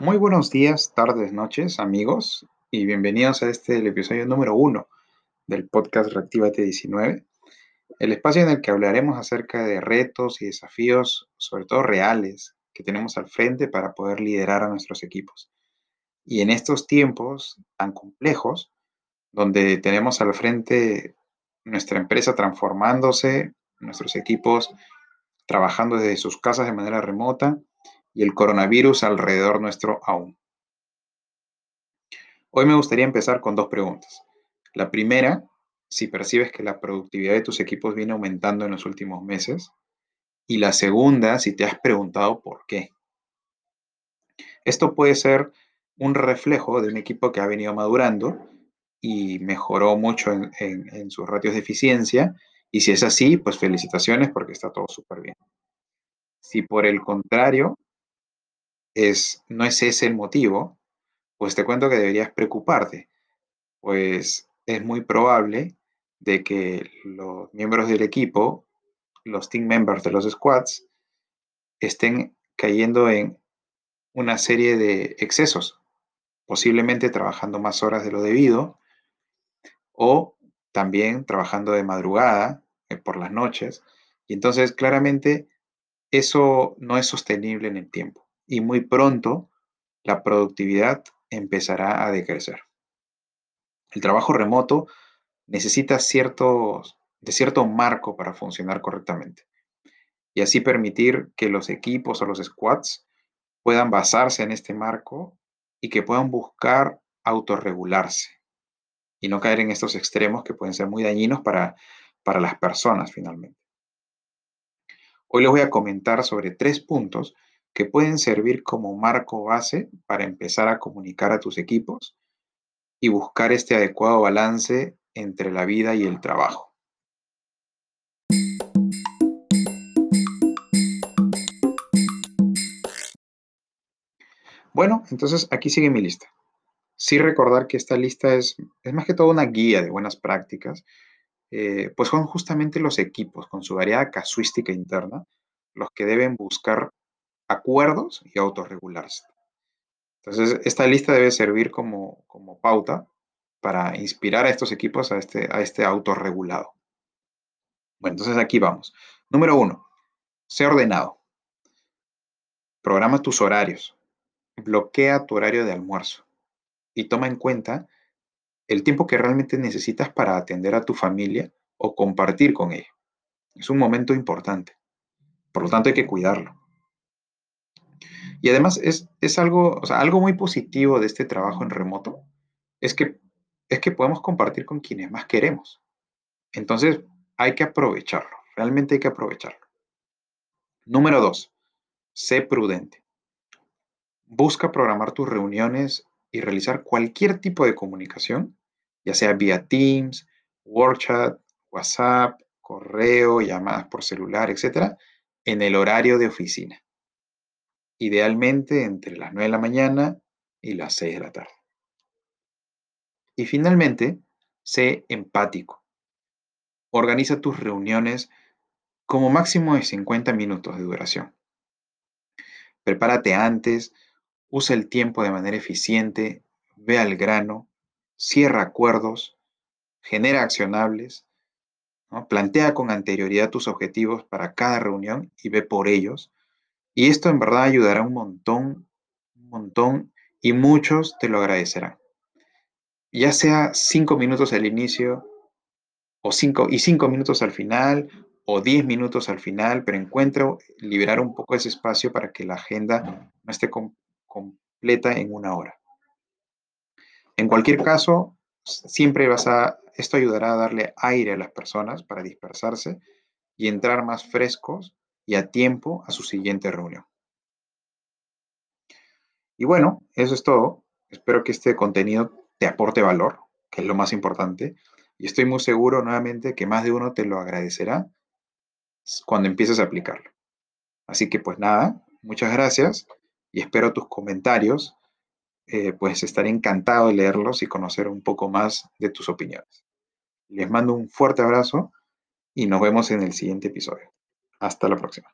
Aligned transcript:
Muy 0.00 0.16
buenos 0.16 0.48
días, 0.48 0.94
tardes, 0.94 1.34
noches, 1.34 1.78
amigos, 1.78 2.46
y 2.70 2.86
bienvenidos 2.86 3.42
a 3.42 3.50
este 3.50 3.86
episodio 3.86 4.24
número 4.24 4.54
uno 4.54 4.88
del 5.46 5.68
podcast 5.68 6.10
Reactivate 6.10 6.62
19, 6.62 7.26
el 7.98 8.12
espacio 8.12 8.40
en 8.40 8.48
el 8.48 8.62
que 8.62 8.70
hablaremos 8.70 9.18
acerca 9.18 9.62
de 9.62 9.78
retos 9.78 10.40
y 10.40 10.46
desafíos, 10.46 11.28
sobre 11.36 11.66
todo 11.66 11.82
reales, 11.82 12.56
que 12.72 12.82
tenemos 12.82 13.18
al 13.18 13.28
frente 13.28 13.68
para 13.68 13.92
poder 13.92 14.20
liderar 14.20 14.62
a 14.62 14.70
nuestros 14.70 15.02
equipos. 15.02 15.52
Y 16.24 16.40
en 16.40 16.48
estos 16.48 16.86
tiempos 16.86 17.60
tan 17.76 17.92
complejos, 17.92 18.72
donde 19.32 19.76
tenemos 19.76 20.22
al 20.22 20.32
frente 20.32 21.14
nuestra 21.62 21.98
empresa 21.98 22.34
transformándose, 22.34 23.52
nuestros 23.80 24.16
equipos 24.16 24.74
trabajando 25.44 25.96
desde 25.96 26.16
sus 26.16 26.40
casas 26.40 26.64
de 26.64 26.72
manera 26.72 27.02
remota 27.02 27.58
y 28.14 28.22
el 28.22 28.34
coronavirus 28.34 29.04
alrededor 29.04 29.60
nuestro 29.60 30.00
aún. 30.04 30.36
Hoy 32.50 32.66
me 32.66 32.74
gustaría 32.74 33.04
empezar 33.04 33.40
con 33.40 33.54
dos 33.54 33.68
preguntas. 33.68 34.22
La 34.74 34.90
primera, 34.90 35.44
si 35.88 36.08
percibes 36.08 36.50
que 36.52 36.62
la 36.62 36.80
productividad 36.80 37.34
de 37.34 37.42
tus 37.42 37.60
equipos 37.60 37.94
viene 37.94 38.12
aumentando 38.12 38.64
en 38.64 38.72
los 38.72 38.86
últimos 38.86 39.22
meses. 39.22 39.70
Y 40.46 40.58
la 40.58 40.72
segunda, 40.72 41.38
si 41.38 41.54
te 41.54 41.64
has 41.64 41.78
preguntado 41.78 42.40
por 42.40 42.64
qué. 42.66 42.90
Esto 44.64 44.94
puede 44.94 45.14
ser 45.14 45.52
un 45.98 46.14
reflejo 46.14 46.80
de 46.80 46.88
un 46.88 46.96
equipo 46.96 47.30
que 47.30 47.40
ha 47.40 47.46
venido 47.46 47.74
madurando 47.74 48.48
y 49.00 49.38
mejoró 49.38 49.96
mucho 49.96 50.32
en, 50.32 51.10
sus 51.10 51.28
ratios 51.28 51.54
de 51.54 51.60
eficiencia. 51.60 52.34
Y 52.70 52.80
si 52.80 52.92
es 52.92 53.02
así, 53.02 53.36
pues 53.36 53.58
felicitaciones 53.58 54.30
porque 54.30 54.52
está 54.52 54.72
todo 54.72 54.86
súper 54.88 55.20
bien. 55.20 55.36
Si 56.40 56.62
por 56.62 56.86
el 56.86 57.00
contrario 57.00 57.78
no 59.48 59.64
es 59.64 59.82
ese 59.82 60.06
el 60.06 60.14
motivo, 60.14 60.78
pues 61.38 61.54
te 61.54 61.64
cuento 61.64 61.88
que 61.88 61.96
deberías 61.96 62.32
preocuparte, 62.32 63.08
pues 63.80 64.48
es 64.66 64.84
muy 64.84 65.00
probable 65.02 65.76
de 66.18 66.44
que 66.44 66.90
los 67.04 67.52
miembros 67.54 67.88
del 67.88 68.02
equipo, 68.02 68.66
los 69.24 69.48
team 69.48 69.66
members 69.66 70.02
de 70.02 70.10
los 70.10 70.30
squads, 70.30 70.86
estén 71.80 72.36
cayendo 72.56 73.08
en 73.08 73.38
una 74.12 74.36
serie 74.36 74.76
de 74.76 75.16
excesos, 75.18 75.80
posiblemente 76.44 77.08
trabajando 77.08 77.58
más 77.58 77.82
horas 77.82 78.04
de 78.04 78.12
lo 78.12 78.20
debido 78.20 78.78
o 79.92 80.36
también 80.72 81.24
trabajando 81.24 81.72
de 81.72 81.84
madrugada, 81.84 82.64
eh, 82.90 82.96
por 82.96 83.16
las 83.16 83.32
noches. 83.32 83.82
Y 84.26 84.34
entonces 84.34 84.72
claramente 84.72 85.48
eso 86.10 86.76
no 86.78 86.98
es 86.98 87.06
sostenible 87.06 87.68
en 87.68 87.78
el 87.78 87.90
tiempo 87.90 88.29
y 88.50 88.60
muy 88.60 88.80
pronto 88.80 89.48
la 90.02 90.24
productividad 90.24 91.04
empezará 91.30 92.04
a 92.04 92.10
decrecer. 92.10 92.60
El 93.92 94.02
trabajo 94.02 94.32
remoto 94.32 94.88
necesita 95.46 95.94
de 95.94 97.32
cierto 97.32 97.66
marco 97.66 98.16
para 98.16 98.34
funcionar 98.34 98.80
correctamente 98.80 99.46
y 100.34 100.42
así 100.42 100.60
permitir 100.60 101.30
que 101.36 101.48
los 101.48 101.70
equipos 101.70 102.20
o 102.22 102.26
los 102.26 102.38
squads 102.38 103.06
puedan 103.62 103.90
basarse 103.90 104.42
en 104.42 104.50
este 104.50 104.74
marco 104.74 105.38
y 105.80 105.88
que 105.88 106.02
puedan 106.02 106.32
buscar 106.32 107.00
autorregularse 107.22 108.30
y 109.20 109.28
no 109.28 109.38
caer 109.38 109.60
en 109.60 109.70
estos 109.70 109.94
extremos 109.94 110.42
que 110.42 110.54
pueden 110.54 110.74
ser 110.74 110.88
muy 110.88 111.04
dañinos 111.04 111.42
para, 111.42 111.76
para 112.24 112.40
las 112.40 112.58
personas 112.58 113.12
finalmente. 113.12 113.60
Hoy 115.28 115.42
les 115.42 115.50
voy 115.52 115.60
a 115.60 115.70
comentar 115.70 116.24
sobre 116.24 116.50
tres 116.50 116.80
puntos 116.80 117.34
que 117.74 117.84
pueden 117.84 118.18
servir 118.18 118.62
como 118.62 118.96
marco 118.96 119.44
base 119.44 119.88
para 120.06 120.24
empezar 120.24 120.68
a 120.68 120.78
comunicar 120.78 121.32
a 121.32 121.40
tus 121.40 121.58
equipos 121.58 122.16
y 123.00 123.08
buscar 123.08 123.52
este 123.52 123.74
adecuado 123.74 124.20
balance 124.20 124.96
entre 125.14 125.50
la 125.50 125.64
vida 125.64 125.94
y 125.94 126.04
el 126.04 126.20
trabajo. 126.20 126.74
Bueno, 134.72 135.02
entonces 135.10 135.48
aquí 135.50 135.68
sigue 135.68 135.90
mi 135.90 136.00
lista. 136.00 136.26
Sí 136.96 137.18
recordar 137.18 137.66
que 137.66 137.76
esta 137.76 137.96
lista 137.96 138.34
es, 138.34 138.56
es 138.82 138.92
más 138.92 139.04
que 139.04 139.14
todo 139.14 139.30
una 139.30 139.46
guía 139.46 139.82
de 139.82 139.90
buenas 139.90 140.16
prácticas, 140.16 140.84
eh, 141.50 141.92
pues 141.96 142.08
son 142.08 142.26
justamente 142.26 142.78
los 142.78 142.98
equipos 142.98 143.48
con 143.48 143.62
su 143.62 143.74
variada 143.74 144.10
casuística 144.10 144.72
interna 144.72 145.24
los 145.74 145.88
que 145.94 146.04
deben 146.06 146.36
buscar 146.36 146.90
acuerdos 147.50 148.22
y 148.24 148.38
autorregularse. 148.38 149.24
Entonces, 150.22 150.60
esta 150.64 150.86
lista 150.86 151.12
debe 151.12 151.32
servir 151.32 151.72
como, 151.72 152.22
como 152.28 152.60
pauta 152.60 153.08
para 153.60 153.96
inspirar 153.96 154.46
a 154.46 154.50
estos 154.50 154.70
equipos 154.70 155.10
a 155.10 155.18
este, 155.18 155.48
a 155.50 155.60
este 155.60 155.84
autorregulado. 155.84 156.72
Bueno, 157.98 158.14
entonces 158.14 158.36
aquí 158.36 158.60
vamos. 158.60 158.94
Número 159.28 159.56
uno, 159.56 159.84
sé 160.46 160.64
ordenado. 160.64 161.18
Programa 162.82 163.20
tus 163.20 163.40
horarios. 163.40 163.98
Bloquea 164.56 165.26
tu 165.26 165.34
horario 165.34 165.64
de 165.64 165.72
almuerzo. 165.72 166.26
Y 166.94 167.04
toma 167.04 167.26
en 167.26 167.36
cuenta 167.36 167.88
el 168.68 168.84
tiempo 168.84 169.08
que 169.08 169.18
realmente 169.18 169.58
necesitas 169.58 170.10
para 170.12 170.36
atender 170.36 170.76
a 170.76 170.84
tu 170.84 170.94
familia 170.94 171.52
o 171.76 171.96
compartir 171.96 172.54
con 172.54 172.70
ella. 172.70 172.94
Es 173.56 173.70
un 173.70 173.78
momento 173.78 174.14
importante. 174.14 174.76
Por 175.50 175.64
lo 175.64 175.68
tanto, 175.68 175.88
hay 175.88 175.94
que 175.94 176.06
cuidarlo. 176.06 176.59
Y 178.42 178.48
además 178.48 178.80
es, 178.82 179.08
es 179.20 179.38
algo, 179.38 179.78
o 179.82 179.86
sea, 179.86 180.00
algo 180.00 180.20
muy 180.20 180.32
positivo 180.32 180.98
de 180.98 181.06
este 181.06 181.24
trabajo 181.24 181.62
en 181.62 181.70
remoto, 181.70 182.22
es 182.80 182.94
que, 182.94 183.20
es 183.68 183.80
que 183.80 183.92
podemos 183.92 184.22
compartir 184.22 184.64
con 184.64 184.80
quienes 184.80 185.10
más 185.10 185.26
queremos. 185.26 185.82
Entonces, 186.52 187.00
hay 187.36 187.54
que 187.54 187.64
aprovecharlo, 187.64 188.36
realmente 188.56 188.94
hay 188.94 189.00
que 189.00 189.08
aprovecharlo. 189.08 189.66
Número 190.86 191.20
dos, 191.20 191.52
sé 192.12 192.40
prudente. 192.40 193.04
Busca 194.26 194.72
programar 194.72 195.12
tus 195.12 195.28
reuniones 195.28 196.04
y 196.30 196.40
realizar 196.40 196.82
cualquier 196.82 197.40
tipo 197.40 197.66
de 197.66 197.74
comunicación, 197.74 198.56
ya 199.04 199.14
sea 199.14 199.34
vía 199.34 199.66
Teams, 199.66 200.26
WorkChat, 200.64 201.38
WhatsApp, 201.70 202.40
correo, 202.60 203.40
llamadas 203.40 203.86
por 203.86 204.02
celular, 204.02 204.50
etcétera, 204.50 204.96
en 205.44 205.62
el 205.62 205.74
horario 205.74 206.18
de 206.18 206.28
oficina 206.28 206.82
idealmente 208.00 208.84
entre 208.84 209.16
las 209.16 209.32
9 209.32 209.44
de 209.44 209.50
la 209.50 209.58
mañana 209.58 210.18
y 210.60 210.74
las 210.74 210.94
6 210.94 211.14
de 211.14 211.20
la 211.20 211.32
tarde. 211.32 211.52
Y 213.36 213.46
finalmente, 213.46 214.18
sé 214.62 215.04
empático. 215.08 215.84
Organiza 216.90 217.40
tus 217.40 217.60
reuniones 217.60 218.30
como 219.04 219.28
máximo 219.28 219.74
de 219.74 219.82
50 219.82 220.32
minutos 220.32 220.76
de 220.76 220.82
duración. 220.82 221.36
Prepárate 222.84 223.34
antes, 223.34 223.92
usa 224.48 224.74
el 224.74 224.88
tiempo 224.88 225.22
de 225.22 225.30
manera 225.30 225.56
eficiente, 225.56 226.42
ve 226.76 226.98
al 226.98 227.16
grano, 227.16 227.68
cierra 228.16 228.62
acuerdos, 228.62 229.36
genera 230.00 230.42
accionables, 230.42 231.26
plantea 232.30 232.72
con 232.72 232.90
anterioridad 232.90 233.50
tus 233.50 233.68
objetivos 233.68 234.24
para 234.24 234.54
cada 234.54 234.80
reunión 234.80 235.32
y 235.42 235.50
ve 235.50 235.62
por 235.62 235.86
ellos 235.86 236.32
y 236.94 237.08
esto 237.08 237.28
en 237.28 237.38
verdad 237.38 237.64
ayudará 237.64 238.02
un 238.02 238.14
montón, 238.14 238.88
un 239.34 239.48
montón, 239.48 240.12
y 240.40 240.52
muchos 240.52 241.16
te 241.18 241.28
lo 241.28 241.38
agradecerán. 241.38 241.98
Ya 243.12 243.32
sea 243.32 243.74
cinco 243.74 244.16
minutos 244.16 244.52
al 244.52 244.66
inicio, 244.66 245.26
o 246.22 246.32
cinco, 246.32 246.66
y 246.70 246.78
cinco 246.78 247.08
minutos 247.08 247.42
al 247.42 247.52
final, 247.52 248.08
o 248.44 248.60
diez 248.60 248.84
minutos 248.84 249.28
al 249.28 249.40
final, 249.40 249.84
pero 249.84 249.98
encuentro 249.98 250.58
liberar 250.78 251.20
un 251.20 251.34
poco 251.34 251.54
ese 251.54 251.68
espacio 251.68 252.12
para 252.12 252.32
que 252.32 252.44
la 252.44 252.54
agenda 252.54 253.30
no 253.42 253.50
esté 253.50 253.70
completa 254.26 255.12
en 255.12 255.32
una 255.32 255.54
hora. 255.54 255.78
En 257.36 257.48
cualquier 257.48 257.82
caso, 257.82 258.36
siempre 258.64 259.28
vas 259.28 259.46
a, 259.46 259.78
esto 259.94 260.16
ayudará 260.16 260.52
a 260.52 260.56
darle 260.56 260.92
aire 260.96 261.32
a 261.32 261.36
las 261.36 261.50
personas 261.52 262.02
para 262.02 262.22
dispersarse 262.22 262.98
y 263.56 263.68
entrar 263.68 264.04
más 264.04 264.24
frescos 264.24 264.94
y 265.30 265.36
a 265.36 265.52
tiempo 265.52 266.02
a 266.08 266.10
su 266.10 266.24
siguiente 266.24 266.72
reunión. 266.72 267.06
Y 269.56 269.64
bueno, 269.64 270.02
eso 270.16 270.34
es 270.34 270.42
todo. 270.42 270.82
Espero 271.08 271.44
que 271.44 271.52
este 271.52 271.76
contenido 271.76 272.48
te 272.58 272.66
aporte 272.66 273.00
valor, 273.00 273.38
que 273.70 273.82
es 273.82 273.86
lo 273.86 273.94
más 273.94 274.12
importante. 274.12 274.74
Y 275.18 275.26
estoy 275.26 275.44
muy 275.44 275.60
seguro 275.60 276.02
nuevamente 276.02 276.56
que 276.56 276.66
más 276.66 276.82
de 276.82 276.90
uno 276.90 277.12
te 277.12 277.24
lo 277.24 277.38
agradecerá 277.38 278.10
cuando 279.24 279.48
empieces 279.48 279.78
a 279.78 279.84
aplicarlo. 279.84 280.32
Así 281.06 281.30
que 281.30 281.38
pues 281.38 281.60
nada, 281.60 282.04
muchas 282.22 282.52
gracias 282.52 283.06
y 283.52 283.60
espero 283.60 283.92
tus 283.92 284.08
comentarios. 284.08 284.96
Eh, 285.68 285.92
pues 285.92 286.24
estaré 286.24 286.48
encantado 286.48 287.06
de 287.06 287.14
leerlos 287.14 287.62
y 287.62 287.68
conocer 287.68 288.08
un 288.08 288.20
poco 288.20 288.48
más 288.48 288.88
de 288.98 289.10
tus 289.10 289.28
opiniones. 289.28 289.84
Les 290.48 290.68
mando 290.68 290.92
un 290.92 291.08
fuerte 291.08 291.42
abrazo 291.42 291.92
y 292.52 292.66
nos 292.66 292.80
vemos 292.80 293.12
en 293.12 293.22
el 293.22 293.32
siguiente 293.32 293.68
episodio. 293.68 294.12
Hasta 294.60 294.88
la 294.88 294.96
próxima. 294.96 295.28